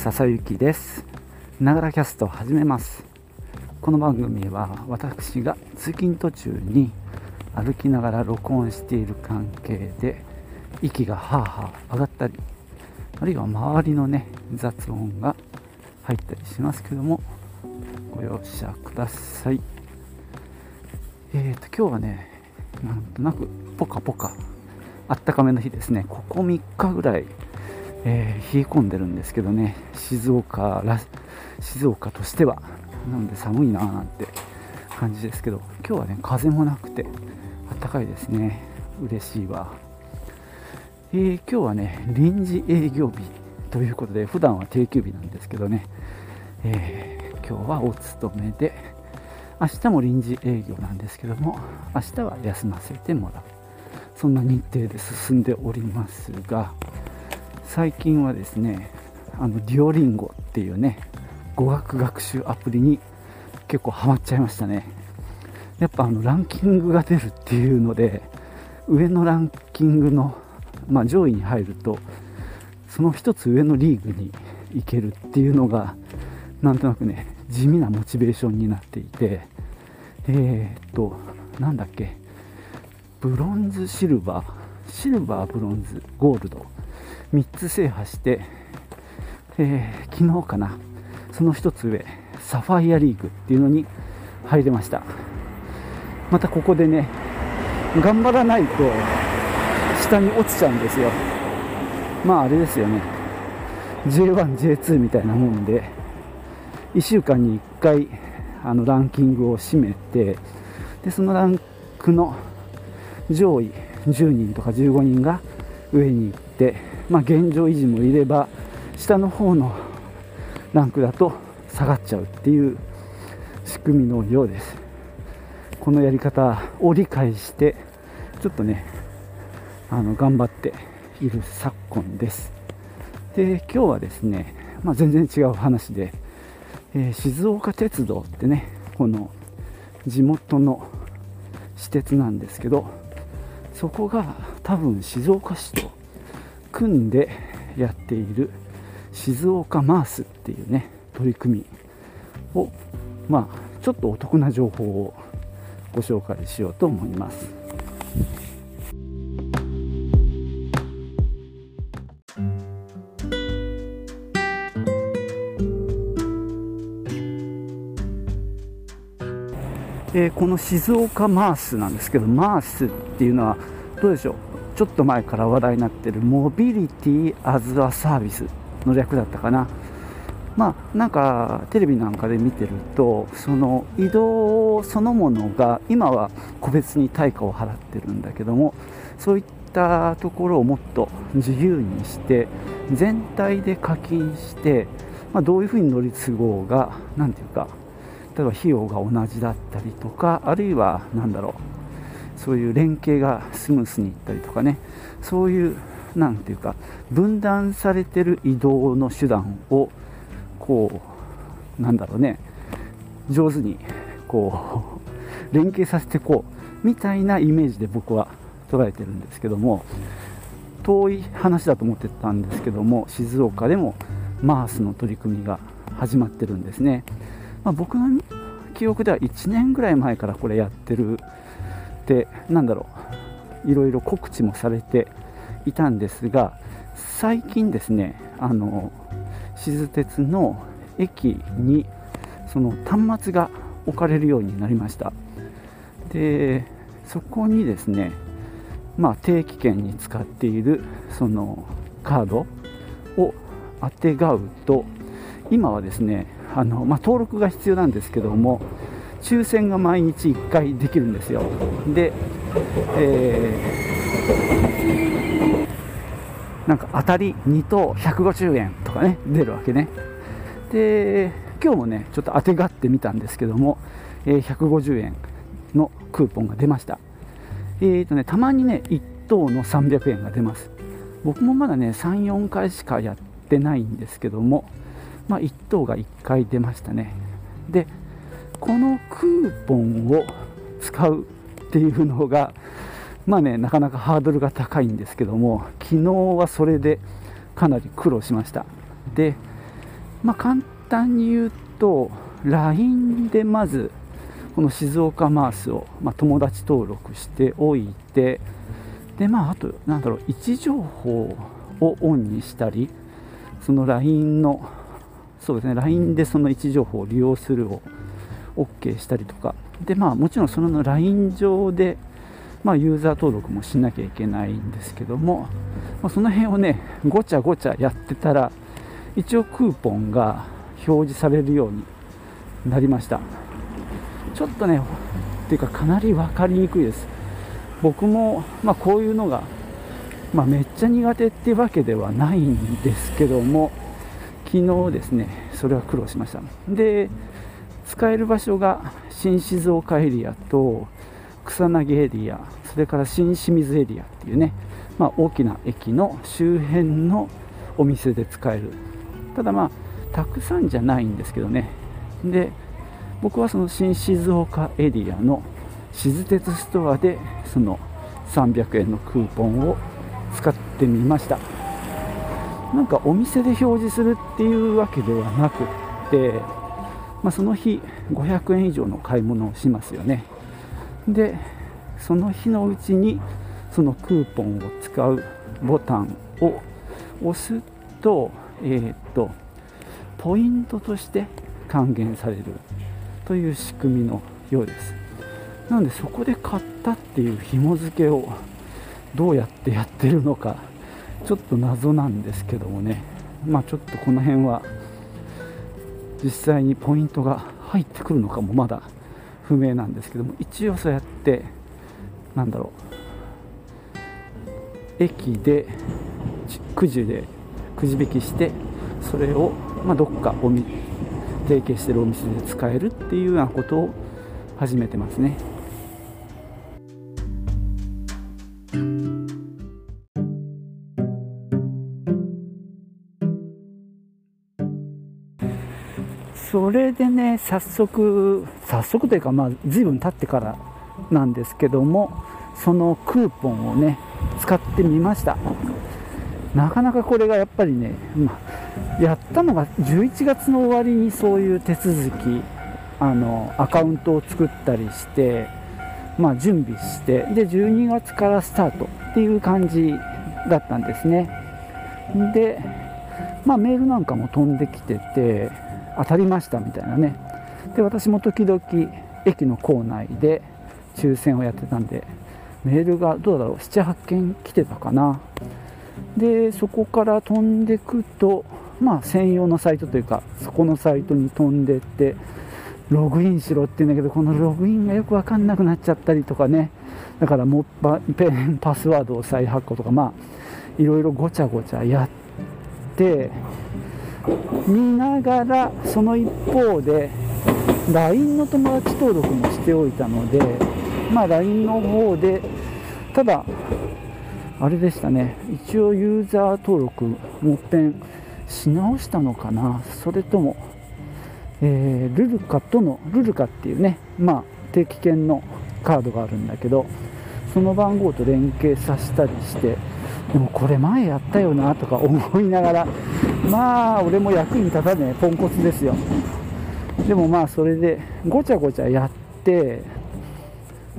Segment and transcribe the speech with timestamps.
[0.00, 1.04] 笹雪です。
[1.60, 3.04] ながらキャスト始めます。
[3.82, 6.90] この番組は私が通勤途中に
[7.54, 10.24] 歩きながら録音している関係で
[10.80, 12.32] 息がハーハー上がったり
[13.20, 15.36] あるいは周りのね雑音が
[16.04, 17.20] 入ったりしますけども
[18.14, 19.60] ご容赦ください。
[21.34, 22.40] えーと今日はね
[22.82, 24.32] なんとなくポカポカ
[25.08, 26.06] あったかめの日ですね。
[26.08, 27.26] ここ3日ぐらい
[28.04, 31.00] えー、冷え込んでるんですけどね静岡ら
[31.60, 32.62] 静岡としては
[33.10, 34.26] なので寒いなーなんて
[34.98, 37.06] 感じですけど今日はね風もなくて
[37.80, 38.68] 暖かいですね。
[39.02, 39.72] 嬉しいわ、
[41.14, 43.16] えー、今日はね臨時営業日
[43.70, 45.86] ということで普段は定休日なんですけどね、
[46.64, 48.74] えー、今日はお勤めで
[49.58, 51.58] 明日も臨時営業なんですけども
[51.94, 53.42] 明日は休ませてもらう。
[54.16, 56.74] そんな日程で進んでおりますが
[57.72, 58.90] 最近はですね
[59.38, 60.98] あのデュオリンゴっていうね
[61.54, 62.98] 語学学習アプリに
[63.68, 64.88] 結構ハマっちゃいましたね。
[65.78, 68.22] やっぱあのランキングが出るっていうので
[68.88, 70.36] 上のランキングの、
[70.88, 72.00] まあ、上位に入ると
[72.88, 74.32] その1つ上のリーグに
[74.74, 75.94] 行けるっていうのが
[76.62, 79.42] なんとなくね地味なモチベーションになっていて
[80.26, 81.16] えー、っと
[81.60, 82.16] なんだっけ
[83.20, 84.59] ブロンズシルバー
[84.90, 86.66] シルバーブロンズゴールド
[87.32, 88.40] 3つ制覇して、
[89.56, 90.76] えー、昨日かな。
[91.32, 92.04] その1つ上
[92.40, 93.86] サファイアリーグっていうのに
[94.46, 95.02] 入れました。
[96.30, 97.08] またここでね
[98.02, 98.90] 頑張らないと
[100.02, 101.10] 下に落ちちゃうんですよ。
[102.24, 103.00] まああれですよね。
[104.06, 105.84] J1、J2 みたいなもんで
[106.94, 108.08] 1週間に1回
[108.64, 110.36] あのランキングを占めて
[111.04, 111.60] でそのラン
[111.98, 112.34] クの
[113.30, 113.70] 上位
[114.06, 115.40] 10人とか15人が
[115.92, 118.48] 上に行ってまあ、現状維持もいれば
[118.96, 119.74] 下の方の
[120.72, 121.32] ランクだと
[121.74, 122.78] 下がっちゃうっていう
[123.64, 124.76] 仕組みのようです。
[125.80, 127.74] このやり方を理解して
[128.40, 128.84] ちょっとね
[129.90, 130.72] あの頑張って
[131.20, 132.52] いる昨今です。
[133.34, 136.12] で今日はですね、まあ、全然違う話で、
[136.94, 139.32] えー、静岡鉄道ってねこの
[140.06, 140.86] 地元の
[141.76, 142.99] 私鉄なんですけど
[143.80, 145.90] そこが多分静岡市と
[146.70, 147.30] 組んで
[147.78, 148.50] やっている
[149.10, 152.70] 静岡マースっていうね取り組みを
[153.26, 155.14] まあちょっとお得な情報を
[155.94, 157.46] ご紹介しようと思います。
[170.20, 173.56] えー、この静岡マースなんですけどマースっていうのは
[174.02, 174.34] どうでしょう？
[174.76, 178.44] ちょっと前から話題になってるモビリティアズアサービス
[178.84, 179.66] の略だったかな。
[180.58, 188.74] まあ、なんかテレビなんかで見てるとその移動そのものが今は個別に対価を払ってるんだけども
[189.18, 192.46] そういったところをもっと自由にして
[192.92, 194.86] 全体で課金して、
[195.32, 197.68] まあ、どういうふうに乗り継ごうが何ていうか
[198.36, 201.54] 例えば費用が同じだったりとかあるいは何だろ
[202.36, 204.78] うそういう連携がスムースにいったりとかね
[205.22, 205.76] そういう
[206.16, 206.74] 何ていうか
[207.10, 209.90] 分断されてる移動の手段を
[210.58, 211.00] こ
[211.78, 212.38] うなんだろうね
[213.30, 213.76] 上手に
[214.26, 215.00] こ
[215.52, 216.44] う連携させてこ
[216.82, 218.28] うみたいなイメージで僕は
[218.70, 219.84] 捉えてるんですけども
[220.82, 223.94] 遠い話だと思ってたんですけども静岡でも
[224.42, 225.58] マースの取り組みが
[225.98, 227.04] 始まってるんですね、
[227.64, 228.20] まあ、僕の
[228.74, 231.18] 記憶では1年ぐらい前からこれやってる
[232.02, 232.86] ってなんだろ
[233.64, 235.08] ういろいろ告知もされて
[235.66, 236.58] いたんですが
[236.94, 238.90] 最近ですねあの
[239.56, 240.64] 静鉄の
[240.98, 241.84] 駅に
[242.50, 243.50] その端末が
[243.86, 245.12] 置かれるようになりました。
[246.12, 246.64] で
[247.06, 248.12] そこにですね
[249.00, 251.66] まあ、定期券に使っているその
[252.02, 252.46] カード
[253.16, 253.34] を
[253.80, 254.84] あてがうと
[255.50, 258.60] 今はですねあの、まあ、登録が必要なんですけども
[259.22, 261.42] 抽選が毎日1回できるんですよ。
[261.94, 262.12] で、
[262.96, 269.88] えー、なんか当たり2等150円とかね出るわけね。
[270.72, 271.32] で
[271.62, 273.76] 今日もねちょっと当てがってみたんですけども、
[274.24, 275.14] えー、150円
[275.74, 276.98] のクーポンが出ました。
[277.82, 280.70] えーとねたまにね1等の300円が出ます。
[281.24, 283.16] 僕もまだね34回しかやっ
[283.48, 284.64] てないんですけども
[285.30, 287.12] まあ1等が1回出ましたね。
[287.70, 287.86] で
[288.58, 290.24] このクーポンを
[290.82, 292.52] 使うっていうのが
[293.26, 296.98] まあねなかなかハードルが高いんですけども昨日はそれで
[297.54, 298.66] かなり苦労しました。
[299.14, 299.36] で
[300.22, 300.60] まあ、簡
[300.90, 302.10] 単に言うと
[302.44, 303.90] LINE でまず
[304.54, 308.40] この静岡マースを、まあ、友達登録しておいて
[309.18, 311.36] でまああとなんだろう位置情報
[311.80, 312.90] をオンにしたり
[313.62, 314.68] その LINE の
[315.40, 315.74] そうですね。
[315.74, 317.80] LINE でその位置情報を利用するを
[318.56, 319.54] OK したりとか。
[319.84, 321.96] でまあもちろんその LINE 上で
[322.62, 325.48] まあ、ユーザー登録もしなきゃいけないんですけども、
[326.02, 326.78] まあ、その辺をね
[327.08, 328.52] ごちゃごちゃやってたら
[329.16, 330.44] 一応クーポンが
[330.86, 331.84] 表示されるように
[332.66, 333.20] なりました。
[334.34, 337.06] ちょっとねっていうかかなり分かりにくいです。
[337.82, 339.42] 僕も、まあ、こういうのが、
[340.34, 343.72] まあ、めっちゃ苦手ってわけではないんですけども
[344.52, 346.40] 昨日ですねそれは苦労しました。
[346.68, 347.08] で
[347.86, 350.88] 使える場所が新静岡エリアと
[351.44, 354.52] 草薙エリアそれから新清水エリアっていうね、
[354.98, 357.28] まあ、大きな駅の周辺の
[357.78, 358.72] お店で使える。
[359.36, 359.70] ただまあ
[360.14, 361.68] たくさんじゃないんですけどね。
[362.24, 362.50] で
[363.22, 365.42] 僕はその新静岡エリアの
[365.92, 367.78] 静鉄ストアでその
[368.30, 369.76] 300円のクーポンを
[370.36, 371.59] 使ってみました。
[372.74, 375.66] なんかお店で表示するっていうわけではなくっ
[376.10, 376.32] て、
[377.22, 377.80] まあ、その日
[378.12, 380.24] 500円以上の買い物をしますよね。
[381.08, 381.36] で
[381.98, 383.20] その日のうちに
[383.72, 385.22] そのクーポンを使う
[385.62, 386.60] ボタンを
[387.22, 387.60] 押す
[388.00, 388.30] と,、
[388.62, 389.30] えー、っと
[390.18, 391.26] ポイントとして
[391.68, 392.44] 還元される
[393.26, 394.94] という仕組みのようです。
[395.68, 398.28] なのでそこで買ったっていう紐付けを
[399.14, 400.56] どうやってやってるのか
[401.26, 403.02] ちょっと謎なんですけどもね
[403.46, 404.62] まあちょっとこの辺は
[406.22, 408.82] 実際にポイントが入ってくるのかもまだ
[409.44, 411.44] 不明なんですけども一応そうやって
[412.34, 412.72] なんだろ
[414.98, 415.66] う駅で
[416.74, 417.24] くじで
[417.76, 418.50] くじ引きして
[419.00, 419.50] それを、
[419.84, 420.64] まあ、どっかおみ
[421.48, 423.90] 提携してるお店で使えるっていうようなことを
[424.58, 425.36] 始めてますね。
[436.50, 440.56] それでね早速早速というかまあ随分経ってから
[441.10, 442.12] なんですけども
[442.64, 443.98] そのクーポンをね
[444.40, 445.36] 使ってみました。
[446.54, 448.36] なかなかこれがやっぱりね、ま
[448.98, 452.42] あ、やったのが11月の終わりにそういう手続き
[452.98, 455.46] あのアカウントを作ったりして、
[456.18, 459.94] まあ、準備してで12月からスタートっていう感じ
[460.48, 461.30] だったんですね。
[462.34, 462.58] で、
[463.44, 465.69] まあ、メールなんかも飛んできてて
[466.02, 467.14] 当たりましたみたいなね。
[467.76, 468.60] で私も時々
[469.26, 470.42] 駅の構内で
[470.96, 472.04] 抽選をやってたんで
[472.64, 475.20] メールがどうだろう78件来てたかな。
[476.16, 478.44] でそこから飛んでくと
[478.80, 482.16] まあ専用のサイトというかそこのサイトに飛んでって
[482.88, 486.70] ログインしろって言うんだけどこのログインがよく分かんなくなっちゃったりとかね。
[487.20, 490.04] だからもっぱペン パスワードを再発行とかま
[490.78, 492.08] あいろいろごちゃごちゃやっ
[492.96, 493.30] て
[494.66, 497.10] 見ながらその一方で
[497.92, 500.40] LINE の友達登録もしておいたので
[501.12, 502.40] まあ LINE の方で
[503.14, 503.44] ただ
[504.60, 505.36] あれでしたね。
[505.50, 507.04] 一応ユーザー登録
[507.40, 508.02] もっぺん
[508.46, 509.82] し直したのかな。
[510.02, 510.54] それとも、
[511.62, 515.42] えー、ルルカとのルルカっていうねまあ定期券の
[515.82, 516.84] カードがあるんだけど
[517.54, 519.76] その番号と連携させたりして
[520.32, 522.86] でもこれ前やったよなとか思いながら
[523.48, 525.94] まあ俺も役に立たねえポンコツですよ。
[527.06, 529.10] でもまあそれでごちゃごちゃやっ
[529.44, 529.82] て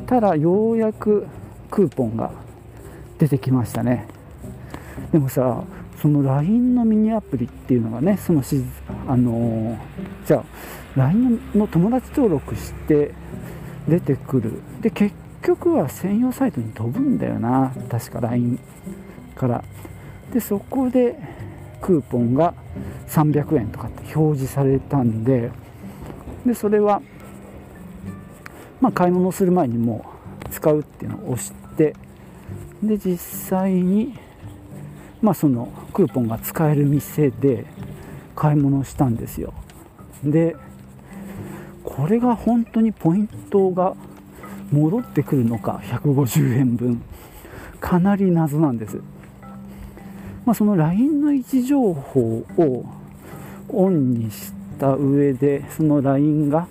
[0.07, 1.27] たらようやく
[1.69, 2.31] クーポンが
[3.19, 4.07] 出てきましたね。
[5.12, 5.63] でもさ
[6.01, 8.63] その LINE のミニアプリっていうのがねそのし
[9.07, 9.77] あのー、
[10.25, 10.43] じゃあ
[11.00, 13.13] LINE の友達登録して
[13.88, 14.62] 出てくる。
[14.81, 17.71] で結局は専用サイトに飛ぶんだよな。
[17.89, 18.60] 確か LINE
[19.36, 19.63] から。
[20.33, 21.19] でそこで
[21.81, 22.53] クーポンが
[23.07, 25.51] 300円とかって表示されたんで
[26.45, 27.01] でそれは、
[28.79, 30.05] まあ、買い物する前にも
[30.45, 31.95] う使うっていうのを押して
[32.83, 34.17] で実際に、
[35.21, 37.65] まあ、そのクーポンが使える店で
[38.35, 39.53] 買い物したんですよ。
[40.23, 40.55] で
[41.83, 43.95] これが本当にポイントが
[44.71, 47.01] 戻ってくるのか150円分。
[47.81, 49.01] かなり謎なんです、
[50.45, 52.86] まあ、その LINE の位置情報を
[53.69, 56.67] オンにした上でその LINE が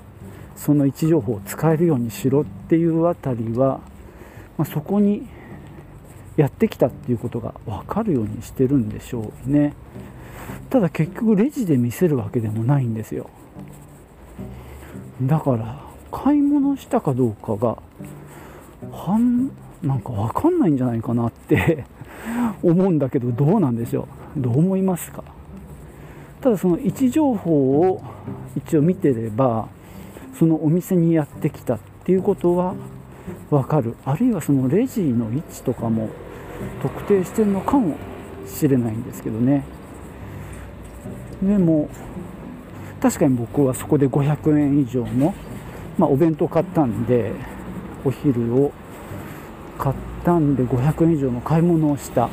[0.56, 3.80] その位置情報を使えるようにしろっていうあたりは、
[4.58, 5.26] まあ、そこに
[6.36, 9.74] やってきたっていうことが分かるようにしてるんでしょうね。
[10.68, 13.30] ただ結局レジで見せるわけでもないんですよ。
[15.22, 17.78] だから買い物したかどうかが
[19.18, 19.50] ん
[19.82, 21.84] なんか分かんないんじゃないかなって
[22.62, 24.40] 思うんだけどどうなんでしょう？
[24.40, 25.24] どう思いますか？
[26.40, 28.02] ただその位置情報を
[28.56, 29.68] 一応見てれば
[30.38, 32.74] そのお店にやってきたっていうことは
[33.50, 33.94] 分かる。
[34.04, 36.08] あるいはそのレジの位置とかも
[36.82, 37.96] 特定してるのかも
[38.46, 39.64] しれないんですけどね。
[41.42, 41.88] でも
[43.00, 45.34] 確かに僕はそこで500円以上の、
[45.96, 47.32] まあ、お弁当買ったんで
[48.04, 48.72] お昼を
[49.78, 52.28] 買ったんで500円以上の買い物をした。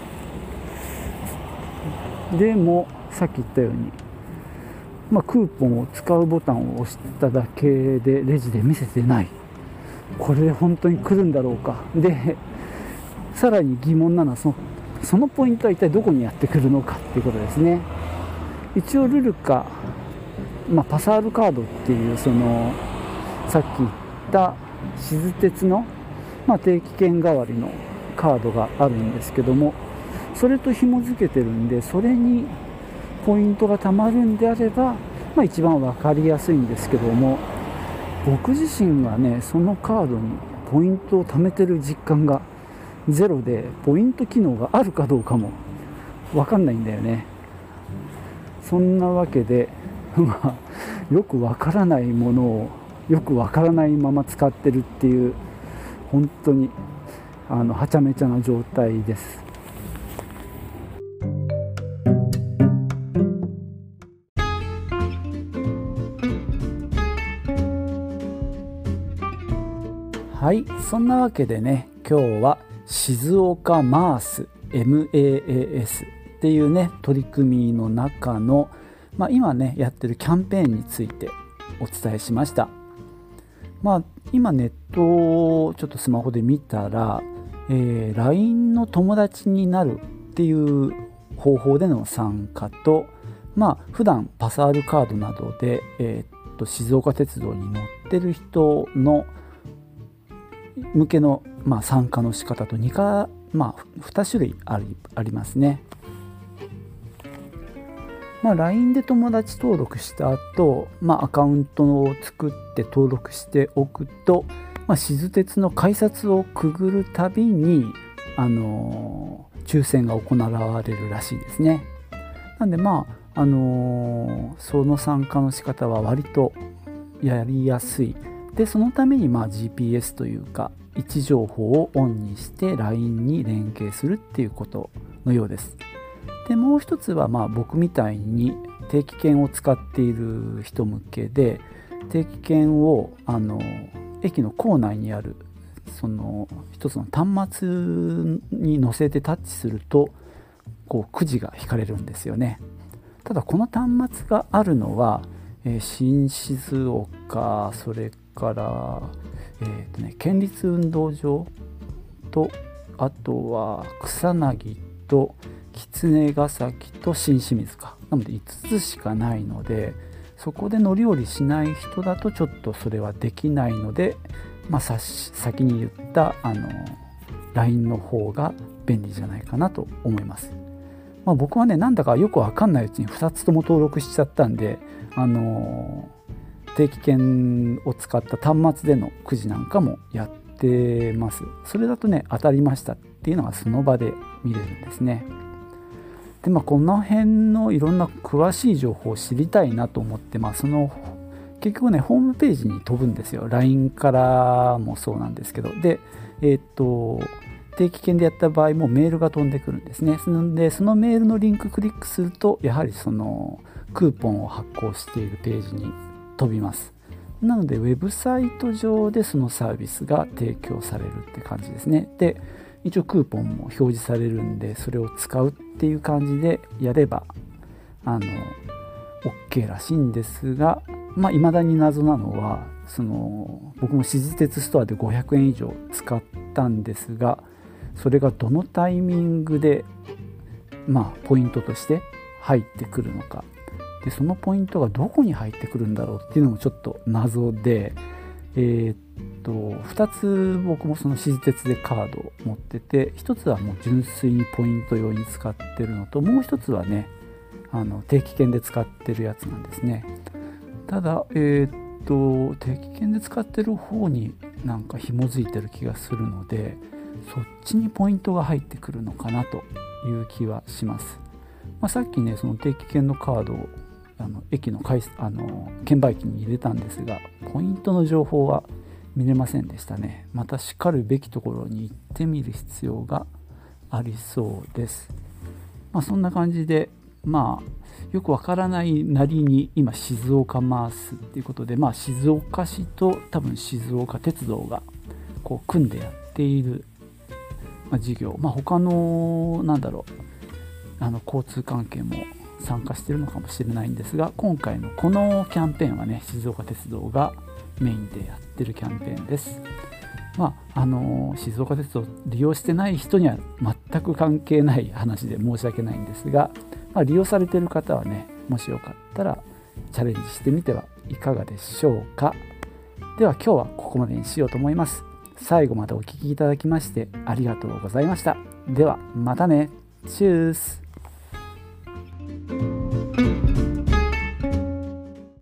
[2.34, 3.92] でもさっき言ったように、
[5.12, 9.28] まあ、クーポンを使うボタンを押しただけでレジで見せてない。
[10.18, 11.76] これで本当に来るんだろうか。
[11.96, 12.36] で
[13.36, 14.56] さらに疑問なのはその
[15.04, 17.80] そのポイントは一体どこにやってくるのかっていうことですね。
[18.76, 19.66] 一応ルルカ、
[20.70, 22.74] まあ、パサールカードっていうその
[23.48, 23.90] さっき言っ
[24.32, 24.56] た
[24.98, 25.86] 静鉄の
[26.48, 27.70] まあ、定期券代わりの
[28.16, 29.74] カードがあるんですけども
[30.40, 32.46] それと紐付けてるんでそれに
[33.26, 34.94] ポイントが貯まるんであれば、
[35.36, 37.38] まあ、一番分かりやすいんですけども
[38.26, 40.38] 僕自身がねそのカードに
[40.72, 42.42] ポイントを貯めてる実感が
[43.10, 45.52] ゼロでポイント機能があるかどうかも
[46.34, 47.26] 分かんないんだよね。
[48.62, 49.70] そんなわけで
[50.18, 50.54] まあ
[51.14, 52.70] よくわからないものを
[53.10, 55.34] よくわからないまま使ってるっていう
[56.12, 56.70] 本当に
[57.50, 59.47] あのはちゃめちゃな状態です。
[70.48, 78.70] はいそんなわけでね今日は静岡マース MAAS っていうね取り組みの中の、
[79.18, 81.30] まあ、今ねやってるキャンペーンについて
[81.82, 82.70] お伝えしました。
[83.82, 85.02] まあ今ネット
[85.66, 87.22] をちょっとスマホで見たら、
[87.70, 90.94] えー、LINE の友達になるっていう
[91.36, 93.06] 方法での参加と
[93.58, 99.26] まあ普段パサールカードなどで、えー、っと静岡鉄道に乗ってる人の
[100.94, 105.82] 向けの、まあ、参加の仕方と 2, か、まあ、2種類ありありますね。
[108.44, 114.46] まあ、LINE で友達登録した後、まあアカウントを作って登録しておくと、
[114.86, 117.86] まあ、静鉄の改札をくぐるたびに、
[118.38, 121.84] あのー、抽選が行われるらしいですね。
[122.60, 126.54] なんでまあ、あのー、その参加の仕方は割と
[127.22, 128.16] やりやすい。
[128.58, 134.90] でそのためにまあ GPS というか位置情報をオンにして LINE に連携するっていうこと
[135.26, 135.78] のようです。
[136.50, 138.54] でもう一つはまあ僕みたいに
[138.90, 141.62] 定期券を使っている人向けで
[142.10, 143.62] 定期券をあの
[144.24, 145.36] 駅の構内にある
[146.00, 147.70] その一つの端末
[148.52, 150.10] に載せてタッチすると
[150.88, 152.60] こうくじが引かれるんですよね
[153.24, 155.22] ただこの端末があるのは、
[155.66, 159.02] えー、新静岡それから、
[159.62, 161.48] えーとね、県立運動場
[162.30, 162.52] と
[163.00, 164.78] あとは草薙
[165.08, 165.36] と
[165.74, 169.94] 狐ヶ崎と新清水かなので5つしかないので
[170.36, 174.16] そこで乗り降りしない人だとちょっとそれはできないので、
[174.70, 176.70] まあ、先に言ったあの
[177.56, 178.54] LINE の方が
[178.86, 180.52] 便利じゃないかなと思います。
[181.26, 184.78] まあ、僕はねなんだかよくわかんないうちに2つとも登録しちゃったんで
[185.16, 186.08] あの
[186.78, 191.44] 定期券を使った端末でのくじなんかもやってます。
[191.66, 195.26] それだとね当たりましたっていうのがその場で見れるんですね。
[196.44, 200.92] でまあこの辺のいろんな詳しい情報を知りたいなと思って、まあ、その
[201.62, 203.48] 結局ねホームページに飛ぶんですよ。
[203.50, 205.72] LINE からもそうなんですけど。
[205.82, 206.00] で
[206.44, 207.20] えっ、と
[207.76, 210.20] 定期券でやった場合もメールが飛んでくるんですね。
[210.28, 213.60] なのでそのメールのリンククリックするとやはりその
[213.96, 215.92] クーポンを発行しているページに
[216.38, 216.94] 飛びます。
[217.42, 222.10] なのでウェブサイト上でそのサービスが提供されるって感じですね。
[222.18, 222.42] で
[222.84, 227.24] 一応クーポンも表示されるんでそれを使うっていう感じでやれば
[228.06, 228.26] あの
[229.50, 230.82] OK らしいんですが
[231.16, 237.40] まあ未だに謎なのはその僕も史実鉄ストアで500円以上使ったんですが
[237.96, 239.84] それがどのタイミングで
[240.88, 242.02] まあポイントとして
[242.42, 243.44] 入ってくるのか
[244.08, 247.94] でそのポイントがどこに入ってくるんだろうっていうのもちょっと謎で
[248.56, 248.96] えー、っ
[249.44, 257.10] と2つ僕もその史実鉄でカードを持ってて1つはもう純粋にポイント用に使ってるのともう1つはね
[257.74, 260.06] あの定期券で使ってるやつなんですね。
[260.88, 264.34] ただえー、っと定期券で使ってる方に
[264.64, 266.78] なんか紐づいてる気がするので
[267.34, 269.58] そっちにポイントが入ってくるのかなと
[270.08, 271.20] いう気はします、
[271.82, 273.68] まあ、さっきねその定期券のカードを
[274.20, 274.82] あの駅の
[275.18, 277.20] あの券売機に入れたんですが
[277.54, 278.64] ポイントの情報は
[279.16, 280.28] 見れませんでしたね。
[280.34, 283.26] またしかるべきところに行ってみる必要が
[283.90, 285.10] ありそうです。
[285.92, 286.90] まあそんな感じで
[287.24, 287.78] まあ
[288.12, 294.82] よくわからないなりに今静岡マースっていうことで、まあ、静岡市と多分静岡鉄道が
[295.44, 296.86] こう組んでやっている、
[297.90, 300.06] まあ、事業、まあ、他のなんだろ
[301.00, 302.16] うあの交通関係も
[302.60, 307.34] 参加してるのかもしれないんですが今回のこのキャンペーンはね静岡鉄道が
[307.80, 309.62] メインでやってるキャンペーンです。
[310.38, 313.38] まあ、あの静岡鉄道利用してない人には
[313.92, 316.52] 全く関係ない話で申し訳ないんですが、
[316.94, 319.40] まあ、利用されてる方はねもしよかったら
[319.92, 322.34] チャレンジしてみてはいかがでしょうか。
[323.18, 325.04] では今日はここまでにしようと思います。
[325.38, 328.38] 最後までお聴きいただきましてありがとうございました。
[328.68, 329.70] ではまたね。
[330.06, 330.87] チュース。